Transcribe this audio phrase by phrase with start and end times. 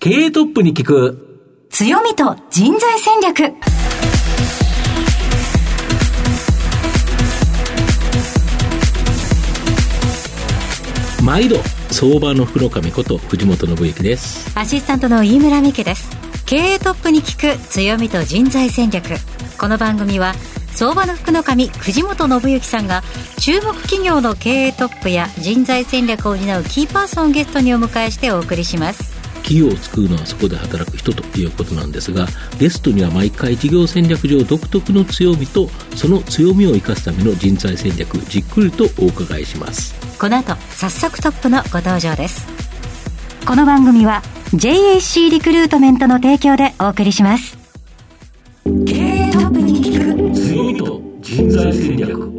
[0.00, 1.66] 経営トップに聞く。
[1.70, 3.52] 強みと人材戦略。
[11.24, 11.56] 毎度
[11.90, 14.56] 相場の福の神こと藤本信之です。
[14.56, 16.16] アシスタントの飯村美希です。
[16.46, 19.04] 経営トップに聞く強みと人材戦略。
[19.58, 20.34] この番組は
[20.76, 23.02] 相場の福の神藤本信之さんが
[23.40, 32.26] 注目企業の経営トップや人材戦略を担うキーパーソンをゲストにお迎えしてお送りします企業を作るのはそこで働く人ということなんですが
[32.58, 39.94] ゲストには毎回事業戦略上独特の強みとその強みを生かすための人材戦略じっくりとお伺いします。
[40.18, 42.46] この後早速トップのご登場です。
[43.46, 44.22] この番組は
[44.54, 47.56] JAC リクルートメントの提供でお送りします。
[48.86, 52.32] 経営トップに聞く強みと人材戦略。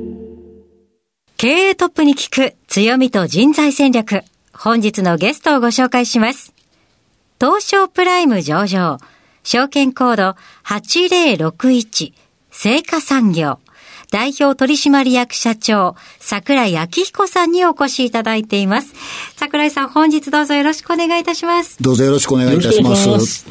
[1.38, 4.23] 経営トップに聞く強みと人材戦略。
[4.62, 6.54] 本日のゲストをご紹介します
[7.39, 8.98] 東証プライム上場、
[9.43, 10.35] 証券コード
[10.66, 12.13] 8061、
[12.51, 13.59] 成果産業、
[14.12, 18.93] 代表取締役社長、桜井明彦さんにお越しいただいています。
[19.35, 21.77] 桜井さん、本日どうぞよろしくお願いいたします。
[21.79, 23.46] どうぞよろしくお願いいたします。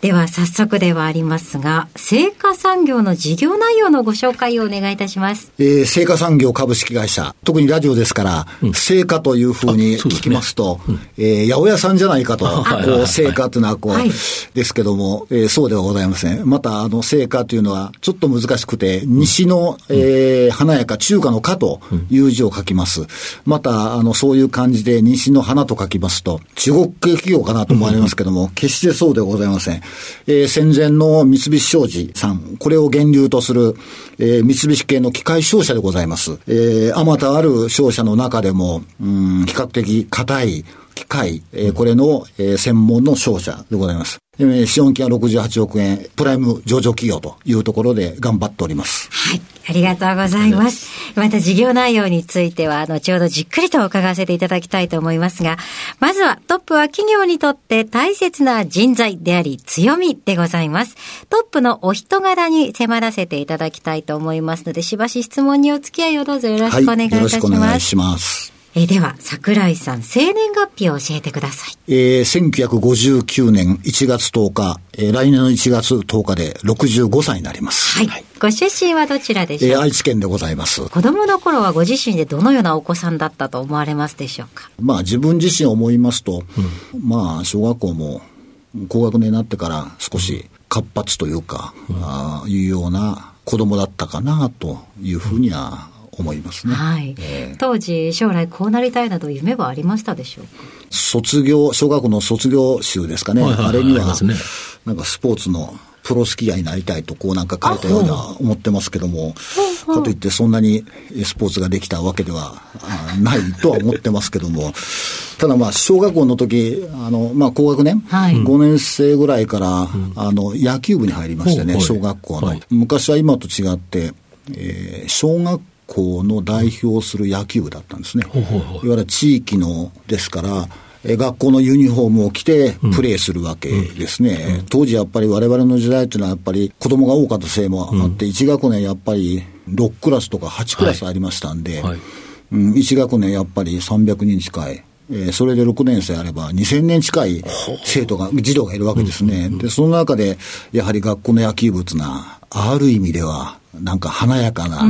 [0.00, 5.50] では、早速ではありますが、成果産業の事業内容のご紹介をお願いいたします。
[5.58, 10.78] えー、成果産業株式会社、特にラジオですから、成果というふうに聞きますと、
[11.16, 14.10] えー八百屋さんじゃないかと、こう、成果というのはこう、はい
[14.54, 16.48] ですけども、えーそうではございません。
[16.48, 20.03] また、あの、成果というのは、ちょっと難しくて、西の、えー
[20.50, 23.06] 華やか、中華の華という字を書きます。
[23.44, 29.82] また、あの、そういう感じで、西の花と書きますと、中国系企業かなと思われますけども、決してそうではございません。
[30.26, 33.76] えー戦前の三菱商事さん、これを源流とする、
[34.18, 36.38] えー三菱系の機械商社でございます。
[36.46, 44.18] えーあまたある商社の中でも、うん、比較的硬い機械、えーこれの、えー専門の商社でございます。
[44.38, 49.08] えー資本金は68億円、プライム上場企業というところで頑張っております。
[49.10, 49.40] はい。
[49.66, 50.90] ありがとうございます。
[51.14, 55.56] また事業内容については、後ほどじっくりと伺わせていただきたいと思いますが、
[56.00, 60.96] まずはトップは企業にとって大切な人材であり強みでございます。
[61.30, 67.40] トップのお人柄に迫らせていただきたいと思いますので、しばし質問にお付き合いをどうぞよろしくお願いいたよろしします。
[67.40, 68.53] くお願いします。
[68.76, 71.76] えーでは、桜井さん、生年月日を教えてください。
[71.86, 77.98] えー1959年1月10日、えー来年の1月10日で65歳になります。
[78.04, 78.24] はい。
[78.40, 79.70] ご出身はどちらでしょう？
[79.70, 80.88] か、えー愛知県でございます。
[80.88, 84.68] 子供の頃はご自身でどのようなお子さんだったと思われますでしょうか？
[84.80, 86.42] まあ自分自身思いますと、
[87.00, 88.22] まあ小学校も
[88.88, 96.74] 高学年になってから少し活発というか、ああいうような子供だったかなというふうには思いますね。
[96.74, 97.14] はい、
[97.58, 100.50] 当時将来こうなりたいなど夢はありましたでしょうか？
[100.90, 103.42] 卒業、小学校の卒業集ですかね。
[103.42, 104.34] あれにはね、
[104.84, 109.34] なんかスポーツのプロスキーヤーになりたいとこうなんか書いたような思ってますけども、
[109.86, 110.84] かといってそんなに
[111.24, 114.72] スポーツができたわけではあないとは思ってますけども、
[115.38, 118.34] ただまあ小学校の時、あの、まあ高学年、はい。
[118.36, 122.48] 5年生ぐらいから、あの、野球部に入りましてね、小学校の。
[122.48, 122.62] はい。
[122.70, 124.12] 昔は今と違って、
[124.52, 128.24] えー小学校の代表する野球部だったんですね。
[128.24, 128.86] ほうほうほう。
[128.86, 130.68] いわゆる地域のですから、
[131.06, 134.64] え学校のユニフォームを着てプレーするわけですね。
[134.70, 141.98] 当時やっぱり我々の時代っていうのはやっぱり子供が多かったせいもあって、1学年やっぱり6クラスとか8クラスありましたんで、はい。
[142.52, 144.84] うん、1学年やっぱり300人近い。
[145.10, 147.44] えーそれで6年生あれば2000年近い
[147.84, 149.50] 生徒が、児童がいるわけですね。
[149.50, 150.38] で、その中で、
[150.72, 154.82] やはり学校の野球部っていうのは、ある意味では、なんか華やかな、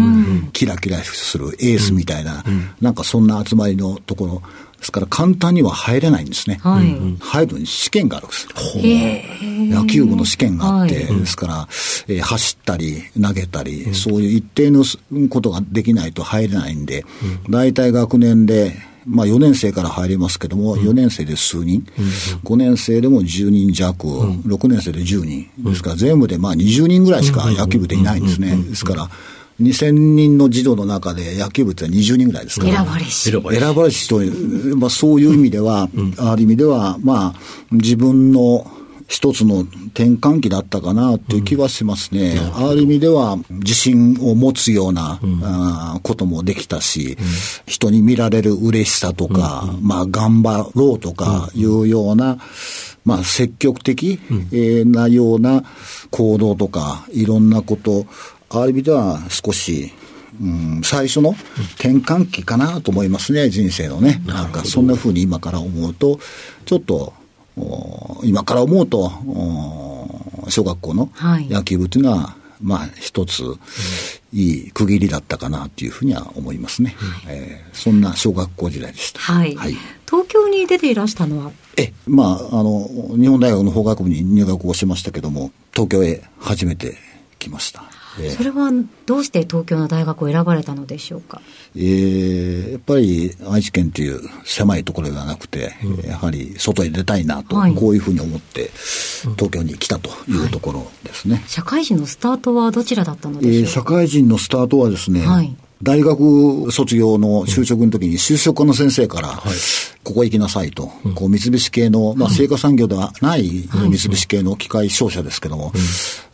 [0.53, 2.45] キラキラするエースみたいな、
[2.81, 4.43] なんかそんな集まりのところ、
[4.79, 6.61] ですから簡単には入れないんですね。
[6.63, 7.17] はい。
[7.19, 8.49] 入るのに試験があるんです。
[8.81, 9.25] へ
[9.71, 11.21] 野球部の試験があって、はい。
[11.21, 11.69] ですから、
[12.07, 14.99] えー走ったり投げたり、そういう一定のす
[15.31, 17.07] ことができないと入れないんで、
[17.49, 18.77] 大体学年で、
[19.07, 21.87] まあ4年生から入りますけども、4年生で数人、
[22.45, 28.57] 5年生でも10人弱、6年生で10人、ですから全部でまあ20人ぐらいしか野球部でいないんですね。
[28.57, 29.11] ですから、
[29.61, 32.77] 2000人の児童の中で野球部って20人ぐらいですから。
[32.77, 33.31] 選ばれし。
[33.31, 33.61] 選ばれし。
[33.61, 37.41] 選ばれし人、まあ、そういう意味では、ある意味では、まあ、
[37.71, 38.67] 自分の
[39.07, 42.39] 一つの転換期だったかなっていう気はしますね。
[42.55, 47.17] ある意味では、自信を持つような、あーこともできたし、
[47.67, 52.39] 人に見られる嬉しさとか、まあ、頑張ろうとかいうような、
[53.05, 54.19] まあ、積極的
[54.53, 55.65] えーなような
[56.11, 58.07] 行動とか、いろんなこと、
[58.51, 59.93] ある意味では少し、
[60.41, 61.37] うん、最初の
[61.75, 64.23] 転換期かなと思いますね、人生のね。
[64.27, 66.19] なんかそんな風に今から思うと、
[66.65, 67.13] ちょっと
[68.25, 69.13] 今から思うと、
[70.49, 73.43] 小学校の野球部というのは、はい、まあ、一つ、
[74.33, 76.97] いい区切りだったかなというふうには思いますね。
[76.97, 79.21] はい、えー、そんな小学校時代でした。
[79.21, 79.55] はい。
[79.55, 81.53] はい、東京に出ていらしたのは？
[81.77, 86.97] え、まあ、あの、日本大学の法学部に入学をしましたけども、東京へ初めて
[87.39, 87.85] 来ました。
[88.37, 88.71] それは
[89.07, 91.43] どうして東京の大学を選ばれたのでしょうか、
[91.75, 98.71] えー、やっぱり愛知県という狭いところではなくて、うん、やはり外へ出たいなと、はい、こういうふうに思って
[99.37, 103.53] 東京に来たというところですね、はい、社会人のスタートはどちらだったのでしょう？
[103.53, 109.29] か、えー、社会人のスタートはですね、はい、大学卒業の就職の時に就職課の先生から、
[110.03, 115.73] ここ行きなさいと、こう三菱系の、まあ、成果産業ではない三菱系の機械商社ですけども、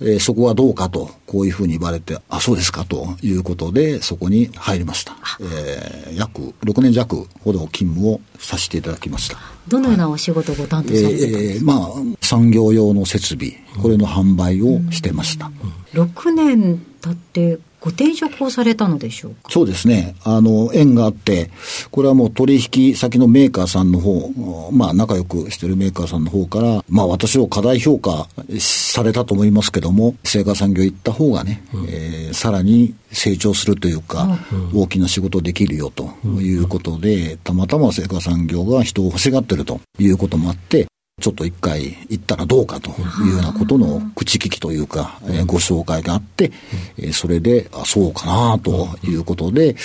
[0.01, 5.17] えそこはどうかと、こういうふうに言われて、あ、そうですかということで、そこに入りました。
[5.41, 9.37] えー、約6年弱ほど勤務をさせていただきました。
[9.67, 15.51] どのようなお仕事をご担当されてたんですか、えー、まあ、産業用の設備、これの販売をしてました。
[15.93, 19.51] 6年経ってご転職をされたのでしょうか？
[19.51, 20.15] そうですね。
[20.23, 21.51] あの、縁があって、
[21.91, 28.29] これはもう取引先のメーカーさんの方、まあ仲良くしてるメーカーさんの方から、まあ私を過大評価
[28.59, 40.87] されたと思いますけども、成果産業行った方がね、うん、えー、さらに成長するというか、うん、大きな仕事できるよということで、たまたま成果産業が人を欲しがってるということもあって、
[41.21, 42.91] ちょっと一回行ったらどうかと
[43.23, 46.51] いうようなことの口利きというか、えー、ご紹介があって、
[46.99, 49.77] えー、それで、あ、そうかなということで、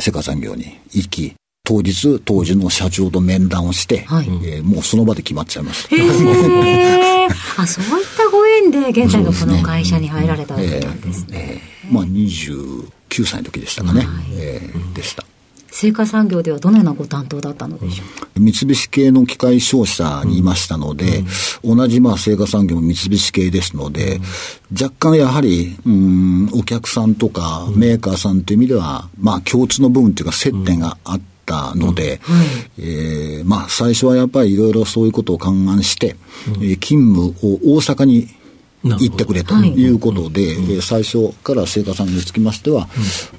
[0.00, 5.94] 世界産業に行き、当日、当時の社長と面談をして、はい、えー、もうその場で決まっちゃいました。
[7.62, 11.60] あそういったご縁で、現在のこの会社に入られたわけなんですね。
[11.84, 15.24] えー、まあ、29歳の時でしたかね、はい、えー、でした。
[15.70, 18.20] 成果産業ではどのようなご担当だったのでしょう。
[18.20, 21.24] か、三菱系の機械商社にいましたので、
[21.62, 24.22] うん、同じまあ成果産業も三菱系ですので、うん、
[24.82, 32.34] 若干やはり、うん、お客さんとかメーカーさんという意味では、まあ共通の部分というか接点があって、たので、うん。
[32.34, 32.46] はい、
[32.78, 36.14] えー、まあ、最初はやっぱりいろいろそういうことを勘案して、
[36.46, 38.28] うん、えー、勤務を大阪に
[38.82, 39.88] 行ってくれとい。
[39.88, 42.86] うことで、はい、最初から成果産業につきましては、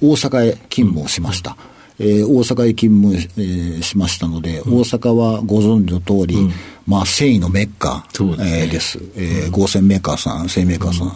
[0.01, 1.55] 大阪へ勤務をしました。
[1.99, 6.51] えー、大阪へ勤務、えー、しましたので、うん、大阪はご存知の通り、うん、
[6.87, 8.99] まあ、繊維のメッカー、ね、えー、です。
[9.15, 11.13] えー、合成メーカーさん、繊維メーカーさん、うん、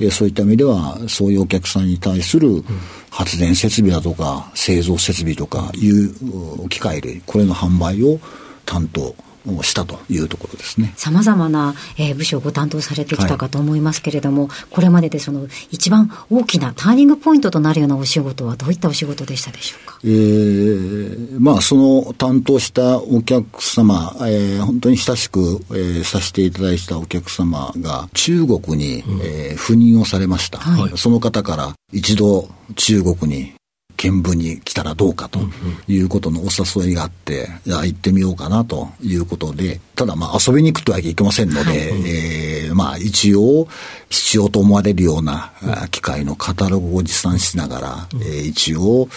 [0.00, 2.62] えー、そういった意味では、そういうお客さんに対する
[3.10, 8.20] 発電設備だとか、製造設備とかいう機械類、これの販売を
[8.66, 9.14] 担当
[9.56, 10.92] をしたというところですね。
[10.96, 19.98] さまざまな、えー、部署をご担当されてきたかと思いますけれども、はい、これまででその一番大きなターニングポイントとなるようなお仕事はどういったお仕事でしたでしょうか？
[20.04, 33.52] えー、まあその担当したお客様、えー、本当に親しく、えー、させていただいたお客様が中国に、うん、えー、赴任をされました、はい、その方から一度中国に
[33.98, 35.40] 見聞に来たらどうかと
[35.88, 43.66] いうことのお誘いがあって、じゃあ行ってみようかなということで、ただまあ遊びに行くとはいけませんので、はい、えー、まあ一応
[44.08, 45.52] 必要と思われるような
[45.90, 49.08] 機械のカタログを持参しながら、えー、一応、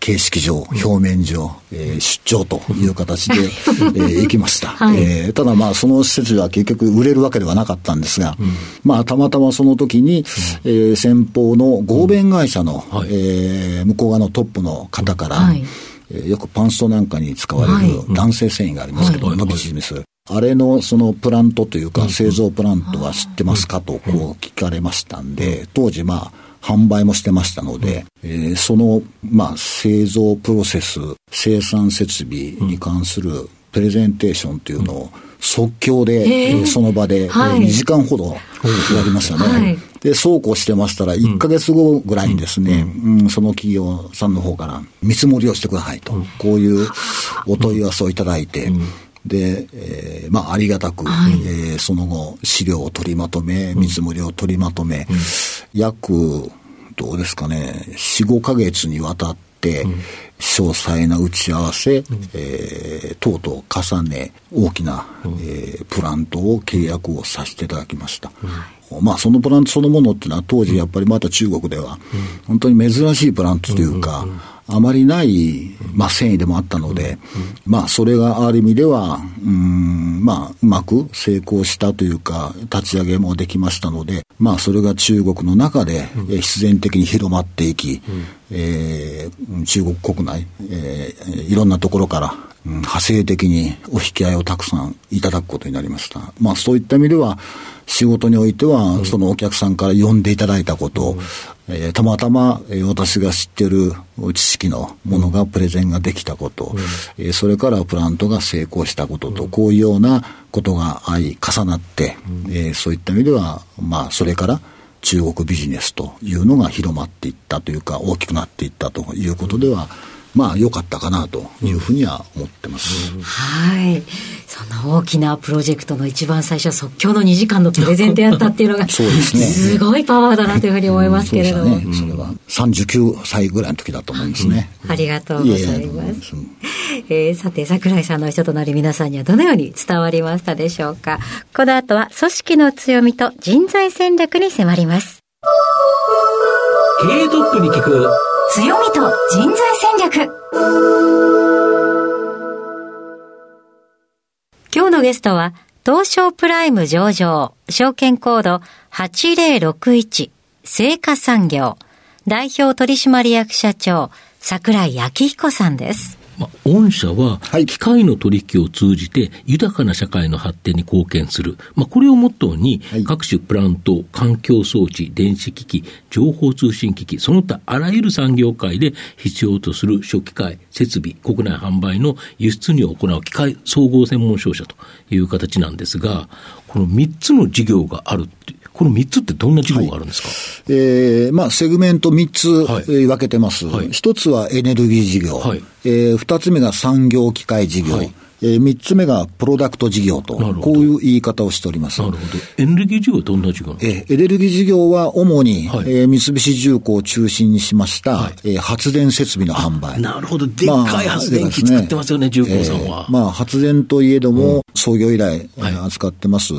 [0.00, 4.68] 形式上、表面上、えー、出張という形で、えー、行きました。
[4.82, 8.52] はい、えー、ただまあ、その施設は結局売れるわけではなかったんですが、うん、
[8.82, 10.24] まあ、たまたまその時に、
[10.64, 15.62] えー、先方の合弁会社の、うんはい、えー、向こう側のトップの方から、はい、
[16.10, 20.04] えー、よくパンストなんかに使われる男性繊維がありますけど、伸び縮みする。
[20.32, 31.00] あれのそのプラントというか製造プラントは知ってますかとこう聞かれましたんで、当時まあ、販売もしてましたので、うん、えー、その、まあ、製造プロセス、
[31.30, 38.38] 生産設備に関するプレゼンテーションというのを即興で、えー、その場で2時間ほどや
[39.04, 39.66] りましたね。
[39.66, 46.88] はい、で、そうこうしてましたら、1か月後ぐらいにですね、うん、うん、その企業さんの方から見積もりをしてくださいと、うん、こういう
[47.46, 48.70] お問い合わせをいただいて、
[49.24, 55.16] で、えー、まあ、ありがたく、はい、えー、その後、資料を取りまとめ、見積もりを取りまとめ、うん、
[55.72, 56.50] 約、
[56.96, 59.84] どうですかね、4、5か月にわたって、
[60.38, 68.32] 詳細な打ち合わせ、うん、えー、等々重ね、大きな、うん、えー、プラントを契約をさせていただきました。
[68.90, 71.98] うん、まあ、そのプラントそのものっていうのは当時やっぱりまた中国では、
[72.46, 74.26] 本当に珍しいプラントというか、
[74.70, 77.18] あまりない、まあ、繊維でもあったので、
[77.66, 88.00] まあ、それがある意味では、うん、まあ、うまく成功したというか、立ち上げもできましたので、まあ、それが中国の中で、え必然的に広まっていき、
[88.50, 96.32] えー、中国国内、えー、いろんなところから、うん派生的にお引き合いをたくさんいただくことになりました。
[96.40, 97.38] まあそういった意味では、
[97.86, 101.16] 仕事においては、そのお客さんから呼んでいただいたこと、
[101.68, 103.92] えーたまたま、えー私が知ってる
[104.34, 106.74] 知識のものがプレゼンができたこと、
[107.18, 112.16] えーそれからプラントが成功したことと、こういうようなことが相重なって、
[112.48, 114.60] えーそういった意味では、まあそれから
[115.00, 119.88] 中国ビジネスというのが広まっていったというか、大きくなっていったということでは、
[120.34, 123.12] まあ良かったかなというふうには思ってます。
[123.20, 124.02] はい。
[124.46, 131.64] そんな大きなプロジェクトの一番最初、即興の2時間のプレゼンでやったっていうのが、 そうですねすごいパワーだなというふうに思いますけれども。
[131.64, 132.12] そうでしたね。
[132.12, 134.70] それは39歳ぐらいの時だと思いますね。
[134.88, 136.32] ありがとうございええます。
[137.08, 141.18] えーさて、桜井さんの人となり皆さんにはどのように伝わりましたでしょうか。
[141.54, 145.18] この後は組織の強みと人材戦略に迫ります。
[147.02, 150.28] 経営トップに聞く強みと人材戦略。
[154.74, 155.54] 今日のゲストは、
[155.86, 160.30] 東証プライム上場、証券コード8061、
[160.64, 161.78] 成果産業、
[162.26, 166.19] 代表取締役社長、桜井明彦さんです。
[166.40, 171.58] まあ、御社ははい、機械の取引を通じて豊かな社会の発展に貢献する。
[171.74, 184.76] まあ、これをモットーにはい、各種プラント、環境装置、電子機器、情報通信機器、その他あらゆる産業界で必要とする初期械、設備、国内販売の輸出入を行う機械総合専門商社と
[185.10, 186.30] いう形なんですが、
[186.68, 190.28] この3つの事業があるって、この3つってどんな事業があるんですか、
[190.70, 193.66] えーまあ、セグメント3つ、はいえー分けてます。
[193.66, 195.38] はい一つはエネルギー事業。
[195.38, 197.98] はいえー二つ目が産業機械事業。
[197.98, 202.00] はいえー三つ目がプロダクト事業と、こういう言い方をしております。
[202.00, 202.22] なるほど。
[202.56, 203.76] エネルギー事業はどんな事業？
[203.80, 210.00] えーエネルギー事業は主に、はいえー三菱重工を中心にしました、はいえー発電設備の販売。
[210.00, 210.46] なるほど。
[210.46, 213.06] でっかい発電機作ってますよね、重工さんは。
[213.08, 216.54] えーまあ、発電といえども、創業以来、えーはい扱ってます、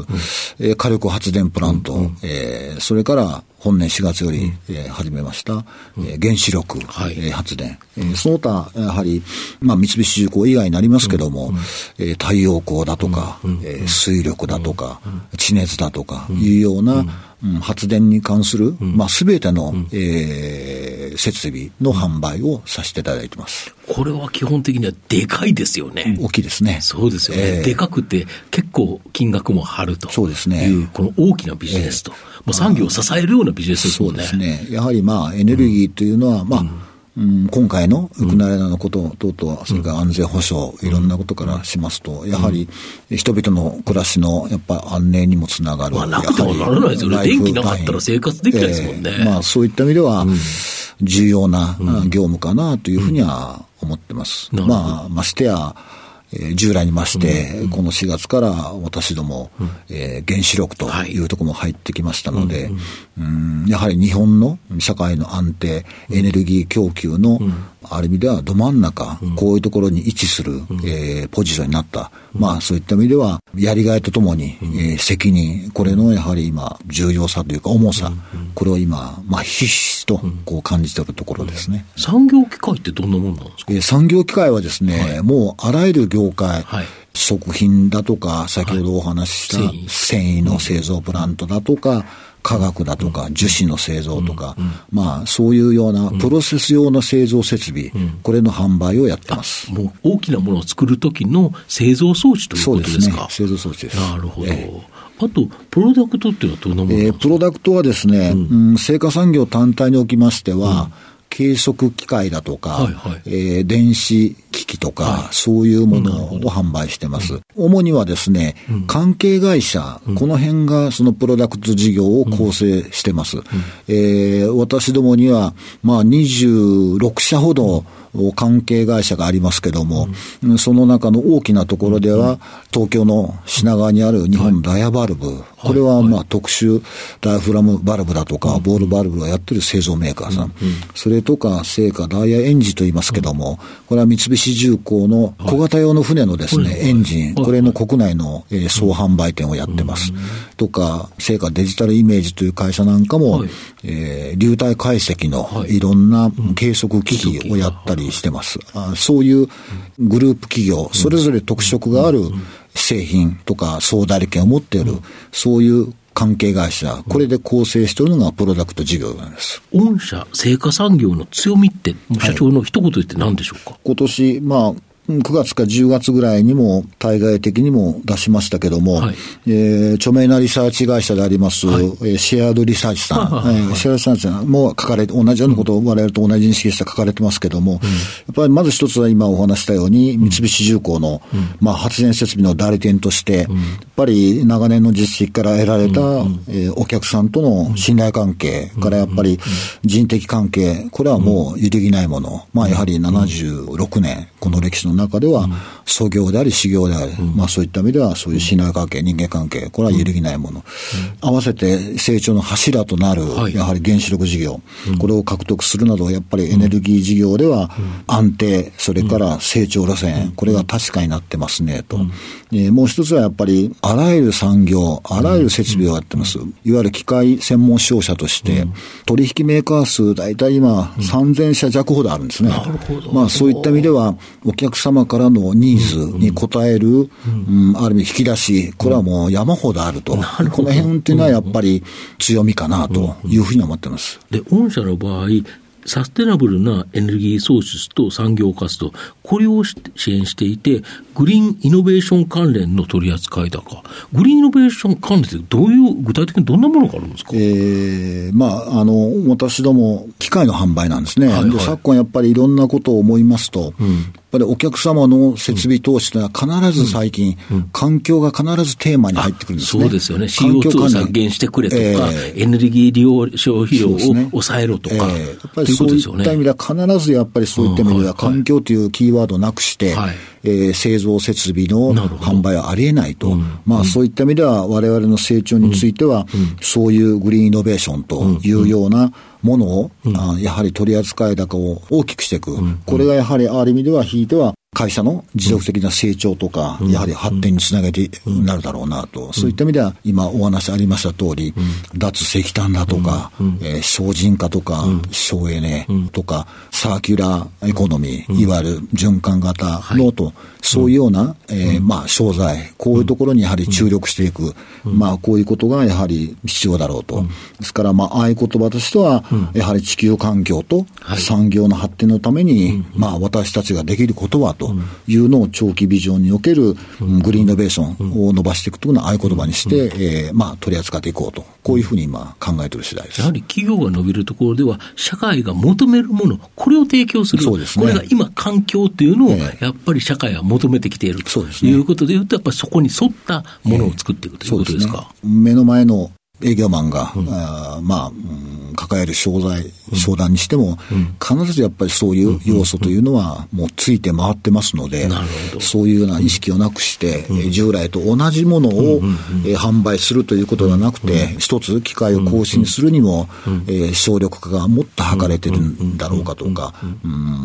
[0.60, 5.64] えー火力発電プラント、えーそれから本年4月より、えー始めました、
[6.00, 7.14] えー原子力、はい。
[7.14, 9.22] えー発電、えーその他、やはり、
[9.60, 11.52] まあ、三菱重工以外になりますけども、
[12.00, 15.00] えー太陽光だとか、えー水力だとか、
[15.38, 17.10] 地熱だとかいうような、うん
[17.62, 23.74] 発電に関する、まあ、すべての、えー設備の販売をさせていただいてます。
[23.88, 26.18] これは基本的にはでかいですよね。
[26.20, 26.80] 大きいですね。
[26.82, 32.18] そうですよね、ええでかくて結構金額も張るとそうですねいう、この大きなビジネスと、も
[32.50, 34.10] う産業を支えるようなビジネスですね。
[34.10, 34.68] うんですね。
[34.70, 36.66] やはりまあ、エネルギーというのは、まあ、
[37.22, 42.68] うん今回のウクライナのこと等々、それから安全保障、いろんなことからしますと、やはり
[43.10, 45.96] 人々の暮らしのやっぱ安寧にもつながる。
[45.96, 47.24] まあなくてもならないですよね。
[47.24, 49.12] 電気なかったら生活できないですもんね。
[49.12, 50.26] ええまあそういった意味では、
[51.02, 54.50] 重要なあ業務かなというふうには思ってます。
[54.54, 55.76] まあ、ましてや、
[56.34, 59.52] えー従来にまして、この4月から私ども、
[59.90, 61.18] えー原子力とい。
[61.20, 62.72] うところも入ってきましたので、
[63.18, 67.40] うんやはり日本の社会の安定、エネルギー供給の、
[67.84, 72.12] ある意味ではど真ん中、こういうところに位置する、えーポジションになった。
[72.34, 78.12] まあそういった意味では、やりがいとともに、えー責任、これのやはり今、重要さというか重さ、
[78.56, 79.68] これを今、まあひしひ
[80.02, 81.86] しとこう感じているところですね。
[81.98, 83.74] 産業機械ってどんなもんなんですか？
[83.74, 86.86] えー産業機械はですね、もうあらゆる業界、はい。
[87.14, 89.58] 食品だとか、先ほどお話しした
[89.90, 90.42] 繊維。
[90.44, 92.06] の製造プラントだとか、
[92.44, 94.56] 化学だとか、樹脂の製造とか、
[94.92, 97.92] まあそういうようなプロセス用の製造設備、
[98.24, 99.72] これの販売をやってます。
[99.72, 103.28] もう大きなものを作る時の製造装置というそうですねことですか。。
[103.30, 103.98] 製造装置です。
[103.98, 104.48] なるほど。
[104.48, 104.72] え
[105.24, 110.90] あと、プロダクトっていうのはどんなものですか、プロダクトはですね、うん、成果産業単体におきましては、
[111.30, 117.40] 計測機械だとか、はいはいえー電子機器とか、そういうものを販売してます。
[117.56, 118.56] 主にはですね、
[118.88, 123.38] 関係会社、この辺がそのプロダクト事業を構成してます。
[123.88, 125.54] えー私どもには、
[125.84, 127.84] まあ26社ほど
[128.36, 130.08] 関係会社がありますけども、
[130.58, 132.40] その中の大きなところでは、
[132.74, 136.84] 東京の品川にある日本ダイヤバルブ、これはまあ特殊
[137.22, 140.54] ダイフラムバルブだとか、ボールバルブをやってる製造メーカーさん、
[140.94, 150.12] それとか、成果ダイヤエンジンと言いますけども、これは三菱重工の小型用の船のですね、エンジン、これの国内のえー総販売店をやってます。
[150.58, 153.50] とか、成果デジタルイメージという会社なんかもはい、
[153.84, 155.78] えー流体解析のはい。
[155.78, 158.60] いろんな計測機器をやったりしてます。
[158.74, 159.48] あそういう
[160.00, 162.22] グループ企業、それぞれ特色がある
[162.74, 164.94] 製品とか総代理権を持っている、
[165.32, 169.62] そういう関係会社、これで構成しているのがプロダクト事業なんです。
[169.74, 174.74] 御社、成果産業の強みって、社長の一言で言って何でしょうか、今年、まあ、
[175.10, 179.16] 9月か10月ぐらいにも対外的にも出しましたけども、はい、
[179.48, 183.28] えー、著名なリサーチ会社であります、はい、えー、シェアードリサーチさん、
[183.76, 187.96] シェアードリサーチさんも書かれて、同じようなことを我々と同じ認識して書かれてますけども、うん、や
[188.32, 193.64] っぱりまず一つは今お話したように、三菱重工の、うん、まあ、発電設備の代理店として、うん、やっ
[193.96, 199.40] ぱり長年の実績から得られた、うん、えー、お客さんとの信頼関係からやっぱり
[199.84, 205.48] 人的関係、これはもう揺るぎないもの、まあ、やはり76年、この歴史の中では、
[205.86, 210.64] 創業であり、修行であり、うん、まあそういった意味では、そういう信頼関係、人間関係、これは揺るぎないもの。
[211.22, 214.62] うん、合わせて成長の柱となる、やはり原子力事業、
[215.00, 217.72] これを獲得するなど、やっぱりエネルギー事業では
[218.08, 222.00] 安定、それから成長路線、これが確かになってますね、と。
[222.54, 226.38] えー、もう一つはやっぱり、あらゆる産業、あらゆる設備をやってます。
[226.38, 228.68] いわゆる機械専門商社として、
[229.06, 232.52] 取引メーカー数、大体今、3000社弱ほどあるんですね。
[233.14, 240.14] まあそういった意味では、お客様からのニーズに応える、うん、ある意味引き出し、これはもう山ほどあると。
[240.52, 241.84] この辺っていうのはやっぱり
[242.20, 244.20] 強みかなというふうに思ってます。
[244.30, 245.28] で、御社の場合、
[245.86, 248.92] サステナブルなエネルギー創出と産業活動、
[249.24, 250.84] これを支援していて、
[251.16, 253.84] グリーンイノベーション関連の取り扱い高、
[254.14, 261.28] グリーンイノベーション関連ってどういう、具体的にどんなものがあるんですか、えー、まあ、あの、私ども、機械の販売なんですね。
[261.28, 267.38] はいはい、昨今やっぱりいろんなことを思いますと、うん、ぱりお客様の設備投資というのは必ず最近、
[267.74, 269.84] 環境が必ずテーマに入ってくるんですね。
[269.84, 270.26] そうですよね。
[270.26, 274.96] CO2 を削減してくれとか、えー、エネルギー利用消費量を抑えろとか。
[275.08, 275.24] ねえ。
[275.24, 280.16] ー、やっぱりそういった意味では必ずやっぱりそういった意味では環境というキーワードをなくして、はい。
[280.44, 283.30] えー、製造設備の販売はありえないと。
[283.30, 301.54] うん、まあそういった意味では我々の成長については、うん、そういうグリーンイノベーションというような、ものを、うん、あやはり取り扱い高を大きくしていく、うん、これがやはりある意味では、ひいては会社の持続的な成長とか、やはり発展につなげてなるだろうなと、そういった意味では、今お話ありました通り、
[301.98, 310.32] 脱石炭だとか、え省人化とか、省エネとか、サーキュラーエコノミー、いわゆる循環型のと、
[310.62, 314.56] そういうような、えまあ、商材、こういうところにやはり注力していく、
[314.86, 317.26] まあ、こういうことがやはり必要だろうと。
[317.60, 320.86] ですから、まあ、合言葉としては、やはり地球環境と
[321.18, 324.76] 産業の発展のために、まあ、私たちができることは、と
[325.08, 326.76] いうのを長期ビジョンにおける
[327.24, 329.92] グリーンイノベーションを伸ばしていくというのを合言葉にして、
[330.28, 333.22] えー、まあ、取り扱っていこうと、こういうふうに今考えている次第です。
[333.22, 337.44] やはり企業が伸びるところでは、社会が求めるもの、これを提供する。
[337.44, 337.86] そうですね。
[337.86, 345.12] これが今、環境っていうのを、やっぱり社会は求めてきているということでいうと、やっぱりそこに沿ったものを作っていくということですか？
[345.22, 346.12] すね、目の前の
[346.44, 350.78] 営業マンが、うん、あまあ、うん抱える商材、商談にしても、
[351.22, 355.10] 必ずやっぱりそういう要素というのは、もうついて回ってますので、
[355.60, 359.02] そういうような意識をなくして、従来と同じものを
[359.56, 363.28] 販売するということではなくて、一つ機械を更新するにも、
[363.94, 366.74] 省力化がもっと図れてるんだろうかとか、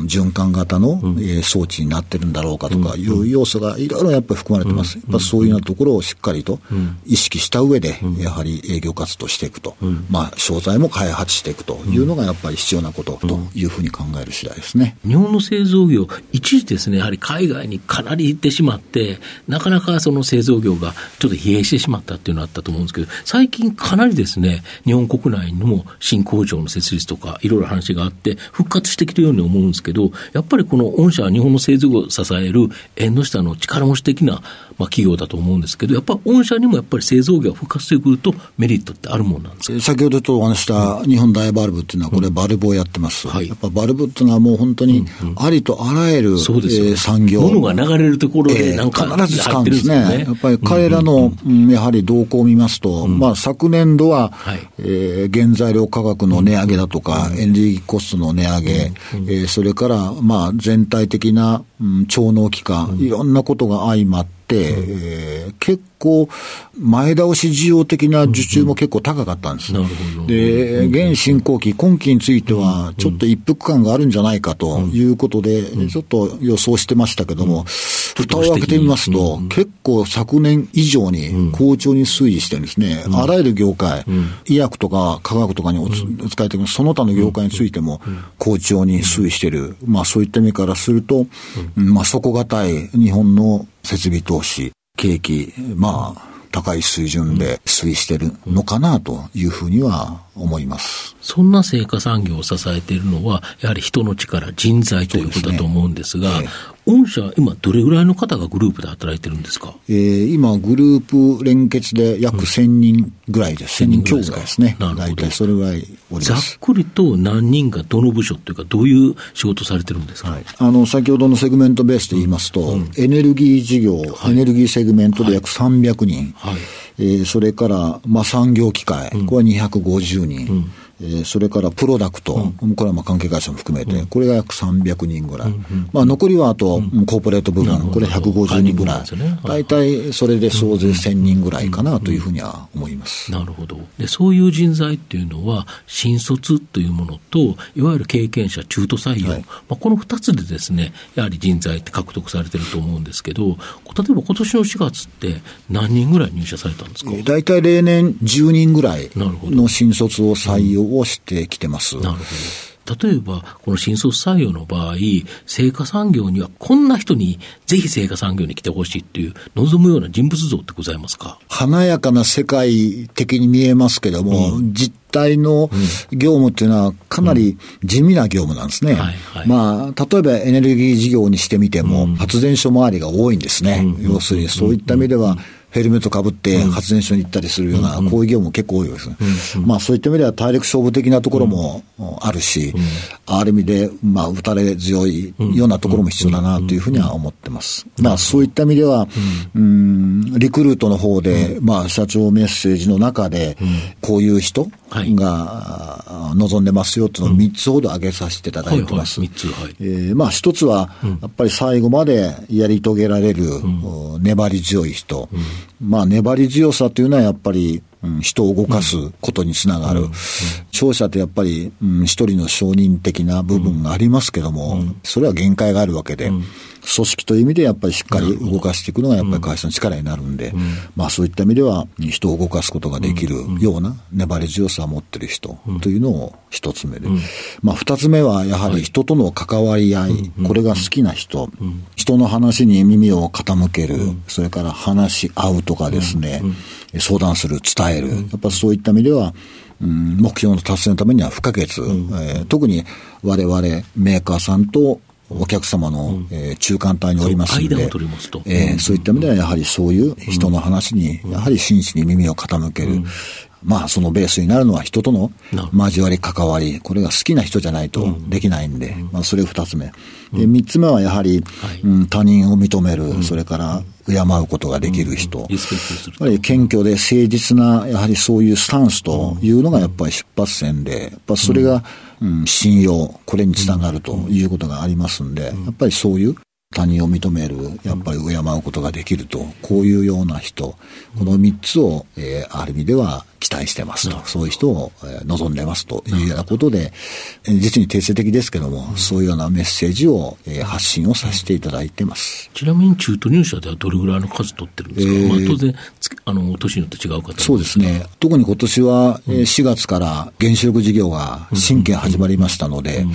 [0.06, 1.00] 循環型の
[1.42, 4.96] 装置になってるんだろうかとかいう要素がいろいろやっぱり含まれてます。
[4.98, 6.60] やっぱそういうようなところをしっかりと
[7.04, 9.76] 意識した上で、やはり営業活動していくと。
[10.10, 14.96] まあ、商材も開発していくというのがやっぱり必要なことというふうに考える次第ですね。
[15.06, 19.18] 日本の製造業、一時ですね、やはり海外にかなり行ってしまって、
[19.48, 34.42] なかなかその製造業がちょっと疲弊してしまったっていうのがあったと思うんですけど、最近かなりですね、日本国内にも新工場の設立とか、いろいろ話があって、復活してきてるように思うんですけど、やっぱりこの御社は日本の製造業を支える縁の下の力持ち的な
[34.78, 39.80] まあ、企業だと思うんですけど、やっぱ御社にもやっぱり製造業が復活してくると、メリットってあるもんなんですか？
[39.80, 65.86] 先ほどとお話した日本大バルブっていうのは、これ、バルブをやってます、うんはい、やっぱバルブっていうのは、もう本当にありとあらゆる、うんそうですえー、産業、物が流れるところで、なんか、えー、必ず使うんですね、やっぱり彼らの、うん、やはり動向を見ますと、まあ、昨年度は、はい、えー、原材料価格の値上げだとか、エネルギーコストの値上げ、えー、それから、まあ、全体的な、うん、超能機化、いろんなことが相まって、、えー、結構、
[66.78, 69.74] 前倒し需要的な受注も結構高かったんです。
[69.74, 69.86] うん
[70.20, 77.64] うん、で、現進行期、今期については、ちょっと一服感があるんじゃないかということで、ちょっと予想してましたけども、
[78.16, 83.04] 蓋を開けてみますと、結構昨年以上に好調に推移してるんですね。
[83.12, 84.04] あらゆる業界、
[84.46, 88.00] 医薬とか科学とかにお使い的に、その他の業界についても
[88.38, 89.76] 好調に推移してる。
[89.84, 91.26] まあそういった意味からすると、
[91.74, 101.14] まあ底堅い日本の設備投資、景気、まあ、高い水準で推移してるのかなというふうには思います。
[101.20, 106.48] そんな西華産業を支えているのは、やはり人の力、人材ということだと思うんですが、すね
[106.86, 113.82] 御社、今、どれぐらいの方がグループで働いてるんですか、えー、今、グループ連結で約1000人ぐらいです。
[113.82, 114.76] 1000人強ぐらいですね。
[114.78, 115.06] なるほど。
[115.08, 116.52] 大体それぐらいおります。
[116.52, 126.34] ざっくりと何人がどの部署というか、どういう仕事されてるんですか、はい、あの、先ほどのセグメントベースで言いますと、うん、エネルギー事業、はい、エネルギーセグメントで約300人。
[126.36, 126.62] はい、はい、
[126.98, 130.70] えー、それから、まあ、産業機械、うん、これは250人。
[131.00, 135.54] うんえー、それからプロダクト、うん、これはまあ関係会社も含めて、これが約300人ぐらい、
[135.92, 139.04] まあ、残りはあと、コーポレート部分、これ150人ぐらい、
[139.44, 143.78] 大体それで総勢1000人ぐらいかなというふうには思います、なるほど。
[143.98, 157.10] で、そういう人材っていうのは、新卒というものと、いわゆる経験者、中途採用、はい、まあ、この2つでですね、やはり人材って獲得されてると思うんですけど、例えば今年の4月って、何人ぐらい入社されたんですか？
[157.24, 161.96] 大体例年10人ぐらいの新卒を採用をしてきてます。
[161.96, 162.24] なるほど。
[162.88, 164.94] 例えば、この新卒採用の場合、
[165.44, 171.40] 成果産業にはこんな人にぜひ成果産業に来てほしいっていう望むような人物像ってございますか？
[171.48, 175.68] 華やかな世界的に見えますけども、うん、実態の
[176.12, 178.96] 業務っていうのはかなり地味な業務なんですね。
[179.46, 183.84] まあ、例えばエネルギー事業にしてみても、発電所周りが多いんですね。
[183.98, 185.36] 要するにそういった意味では、
[185.76, 189.16] ヘルメットかぶって発電所に行ったりするような、こういう業務も結構多いですね。
[189.66, 191.82] まあそういった意味では体力勝負的なところも
[192.22, 192.72] あるし、
[193.26, 197.86] ある意味で、まあ打たれ強いようなところも必要だなというふうには思ってます。
[198.00, 199.06] まあそういった意味では、
[199.54, 203.58] うん、リクルートの方で、まあ社長メッセージの中で、
[204.00, 204.70] こういう人
[205.14, 209.20] が望んでますよというのを3つほど挙げさせていただいてます。
[209.20, 209.76] 3つ、はい。
[209.80, 213.44] えまあ一つは、やっぱり最後までやり遂げられる、
[214.20, 215.28] 粘り強い人。
[215.80, 220.08] まあ、粘り強さというのはやっぱり、うん、人を動かすことにつながる。
[220.72, 226.30] 勝者ってやっぱり、うん、一人の承認的な部分がありますけども、それは限界があるわけで、
[226.94, 230.52] 組織という意味でやっぱりしっかり動かしていくのがやっぱり会社の力になるんで、
[230.94, 237.08] まあそういった意味では人を動かすことができるような粘り強さを持ってる人というのを一つ目で、
[237.62, 241.50] まあ二つ目はやはり人との関わり合い、これが好きな人、
[241.96, 243.96] 人の話に耳を傾ける、
[244.28, 246.42] それから話し合うとかですね、
[247.00, 249.34] 相談する、伝える、やっぱそういった意味では、
[249.80, 252.84] うん、目標の達成のためには不可欠、うん、えー、特に
[253.22, 253.60] 我々
[253.96, 257.84] メーカーさんとお客様の、うん、えー、中間体におりますので、
[258.46, 263.02] えー、そういった意味ではやはりそういう人の話に、やはり真摯に耳を傾ける。
[263.64, 265.32] まあ、そのベースになるのは人との
[265.72, 269.92] 交わり、関わり、これが好きな人じゃないとできないんで、まあ、それ二つ目。
[270.32, 271.42] で、三つ目はやはり、
[271.82, 275.40] うん、他人を認める、それから敬うことができる人。
[275.40, 275.48] やっ
[276.18, 281.82] ぱり謙虚で誠実な、やはりそういうスタンスというのがやっぱり出発点で、やっぱそれが、
[282.20, 286.36] うん、信用、これにつながるということがありますんで、やっぱりそういう
[286.74, 290.76] 他人を認める、やっぱり敬うことができると、こういうような人、
[291.18, 296.92] この3つを、えー、ある意味では期待してますと、そういう人を、えー、望んでますというようなことで、
[297.44, 302.50] 実に定性的ですけども、そういうようなメッセージを、えー、発信をさせていただいてます。
[302.54, 305.74] ちなみに中途入社ではどれぐらいの数取ってるんですか、えー、まあ、当然、
[306.24, 308.04] あの、年によって違う方そうですね。
[308.18, 313.06] 特に今年は、えー、4月から原子力事業が新規始まりましたので、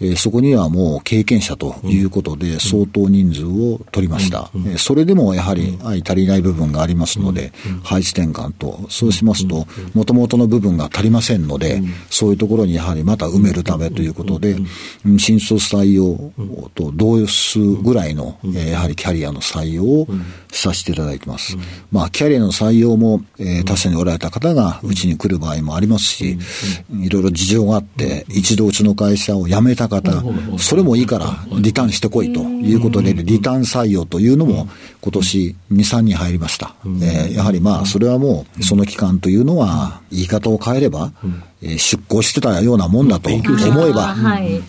[0.00, 4.52] えー、そこにはもう経験者ということで、相当人数を取りました。
[4.76, 14.56] それでもやはり相足りない部分がありますので、配置転換と、そうしますと、もともとの部分が足りませんので、そういうところにやはりまた埋めるためということで、
[15.18, 16.32] 新卒採用
[16.74, 20.08] と同数ぐらいの、やはりキャリアの採用を
[20.52, 21.56] させていただいてます。
[21.90, 26.38] まあ、キャリアの採用も、えー、他社におられた方がうちに来る場合もありますし、
[26.92, 30.22] いろいろ事情があって、一度うちの会社を辞めた方、
[30.58, 34.68] それもいいからリターンしてこいということで、リターン採用というのも
[35.02, 36.74] 今年2、3人入りました。
[36.84, 41.12] えー、やはりまあ、それはもう、その期間というのは、言い方を変えれば、
[41.62, 43.42] えー、出向してたようなもんだと思
[43.86, 44.14] えば、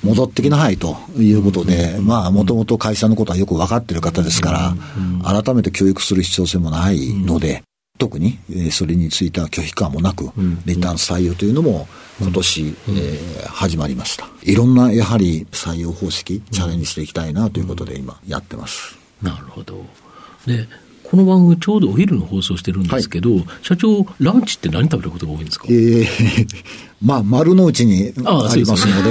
[0.04, 7.64] 戻ってきなさいということで、まあ、もともと会社のことはよく分かってる方ですから、改めて教育する必要性もないので、
[7.98, 10.32] 特に、えー、それについては拒否感もなく、
[10.66, 11.88] リターン採用というのも
[12.20, 14.28] 今年、えー、始まりました。
[14.42, 18.98] いろんなやはり採用方式、チャレンジしていきたいなということで今やってます。
[19.22, 19.86] なるほど。
[20.46, 20.68] で、
[21.04, 25.66] この番組ちょうどお昼の放送してるんですけど、はい、社長、ランチって何食べることが多いんですか？
[25.70, 26.48] ええー、
[27.04, 29.04] まあ、丸の内にありますの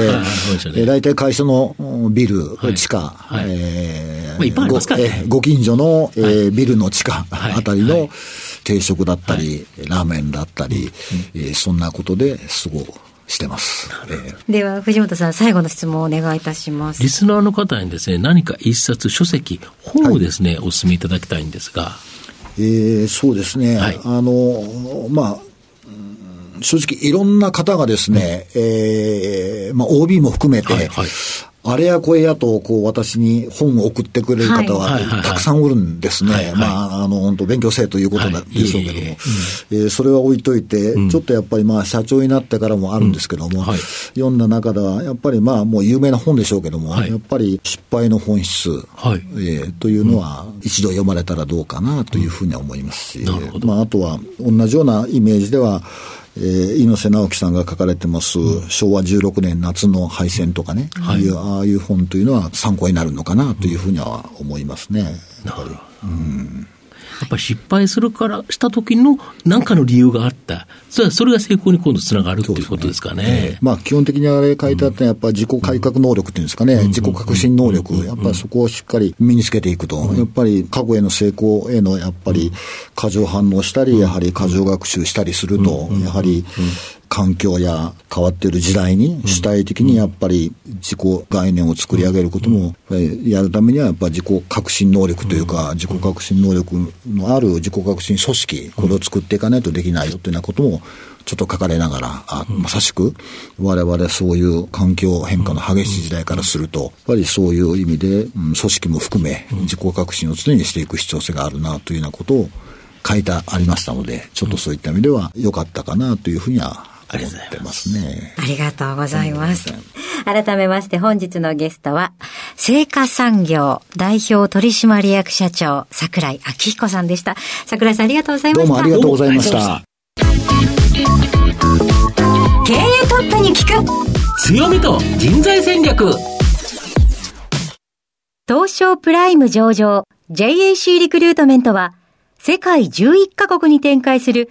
[0.72, 1.76] で、大体会社の
[2.10, 4.78] ビル、はい、地下、はい、えーまあ、ご
[5.28, 8.08] ご近所の、えー、ビルの地下あたりの、
[8.64, 10.90] 定食だったり、ラーメンだったり、
[11.34, 12.86] えー、そんなことで過ご
[13.30, 13.88] してます。
[14.08, 17.02] えー、では、藤本さん、最後の質問をお願いいたします。
[17.02, 21.92] リスナーの方にですね、何か一冊、書籍、本をですね、はい、お勧めいただきたいんですが。
[22.58, 23.76] えー、そうですね。
[23.78, 25.50] はい、あの、まあ、
[26.62, 31.08] 正直いろんな方がですね、うん、えー、まあ OB も含めて、はいはい、
[31.62, 36.54] あれやこれやと、こう、私に本を送ってくれる方は、たくさんおるんですね。
[36.56, 39.16] まあ、あの、本当勉強せえということなんでしょうけども。
[39.70, 43.64] えそれは置いといて、ちょっとやっぱりまあ、社長になってからもあるんですけども、
[44.14, 48.70] 読んだ中では、やっぱりまあ、もう有名な本でしょうけども、やっぱり失敗の本質、
[49.38, 53.24] えというのは、一度読まれたらどうかなというふうには思いますし、
[53.64, 55.82] まあ、あとは、同じようなイメージでは、
[56.36, 65.02] えー、猪瀬直樹さんが書かれてます、うん、昭和16年夏の敗戦とかね、はい、ああいう本というのは参考になるのかなというふうには思いますね。
[65.44, 65.70] やっぱり。
[66.04, 66.66] うん
[67.20, 70.66] やっぱり失敗するから、した時の何かの理由があった。
[70.88, 73.20] それは、それが成功に今度つながるっていうことですかね。
[73.22, 73.58] ね。
[73.60, 82.52] まあ、基本的にあれ書いてあったのは、やっぱり自己改革能力っていうんですかね、うん、自己革新能力、やっぱりそこをしっかり身につけていくと、うん、やっぱり過去への成功への、やっぱり
[82.94, 86.44] 過剰反応したり、やはり過剰学習したりすると、やはり、
[87.10, 92.76] 環境や変わっている時代に主体的にやっぱり自己概念を作り上げることも、
[93.26, 96.76] やるためにはやっぱり自己革新能力というか、自己革新能力
[97.08, 100.82] のある自己革新組織、これを作っていかないとできないよというようなことも
[101.24, 103.12] ちょっと書かれながら、あまさしく、
[103.58, 112.48] 我々そういう環境変化の激しい時代からすると、やっぱりそういう意味で、うん、組織も含め、自己革新を常にしていく必要性があるなというようなことを
[113.04, 118.34] 書いてありましたので、ちょっとそういった意味では良かったかなというふうにはありがとうございますね。
[118.38, 119.72] ありがとうございます。
[120.24, 122.12] 改めまして本日のゲストは、
[122.54, 127.34] 成果産業代表取締役社長、桜井明彦さんでした。
[127.66, 128.72] 桜井さんありがとうございました。
[128.72, 129.82] どうもありがとうございました。
[132.64, 136.12] 経営トップに聞く強みと人材戦略
[138.46, 141.94] 東証プライム上場 JAC リクルートメントは
[142.38, 144.50] 世界11カ国に展開する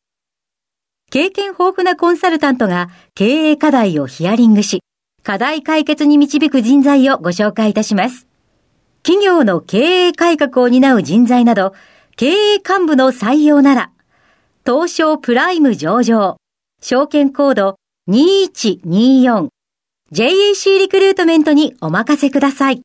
[1.11, 4.81] 経験豊富なコンサルタントが経営課題をヒアリングし、
[5.23, 8.27] 課題解決に導く人材をご紹介いたします。
[9.03, 11.73] 企業の経営改革を担う人材など、
[12.15, 13.91] 経営幹部の採用なら、
[14.65, 16.37] 東証プライム上場、
[16.81, 17.75] 証券コード
[18.09, 19.49] 2124、
[20.13, 22.83] JAC リクルートメントにお任せください。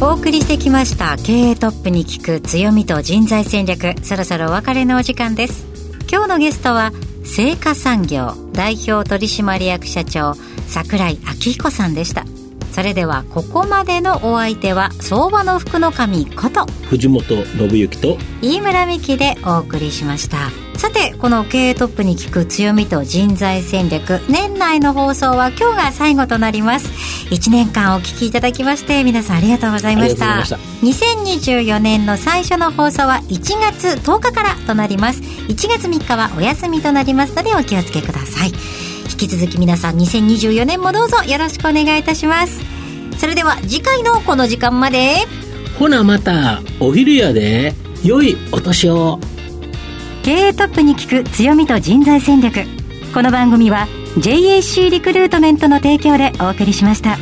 [0.00, 3.94] お送りしてきました経営トップに聞く強みと人材戦略。
[4.02, 5.66] そろそろお別れのお時間です。
[6.10, 6.92] 今日のゲストは
[7.24, 10.34] 成果産業代表取締役社長
[10.68, 12.24] 櫻井明彦さんでした。
[12.72, 20.50] それではここまでのお相手は相場の福の神こと藤本信之と飯村美希でお送りしました。
[20.78, 26.88] さてこの経営トップに聞く強みと人材戦略年内の放送は今日が最後となります。
[27.30, 30.44] 1年間お聞きいただきまして皆さんありがとうございました。
[30.44, 30.56] した。
[30.56, 35.20] 2024年の最初の放送は1月10日からとなります。
[35.20, 38.48] 1月3日はお休みとなりますのでお気をつけください。
[38.48, 38.56] 引
[39.26, 42.60] き続き皆さん2024年もどうぞよろしくお願いいたします。
[43.18, 45.14] それでは次回のこの時間まで。
[45.78, 47.74] ほなまたお昼やで。
[48.02, 49.20] 良いお年を。
[50.24, 52.64] 経営トップに聞く強みと人材戦略。
[53.14, 53.86] この番組は
[54.18, 57.16] JAC リクルートメントの提供でお送りしました。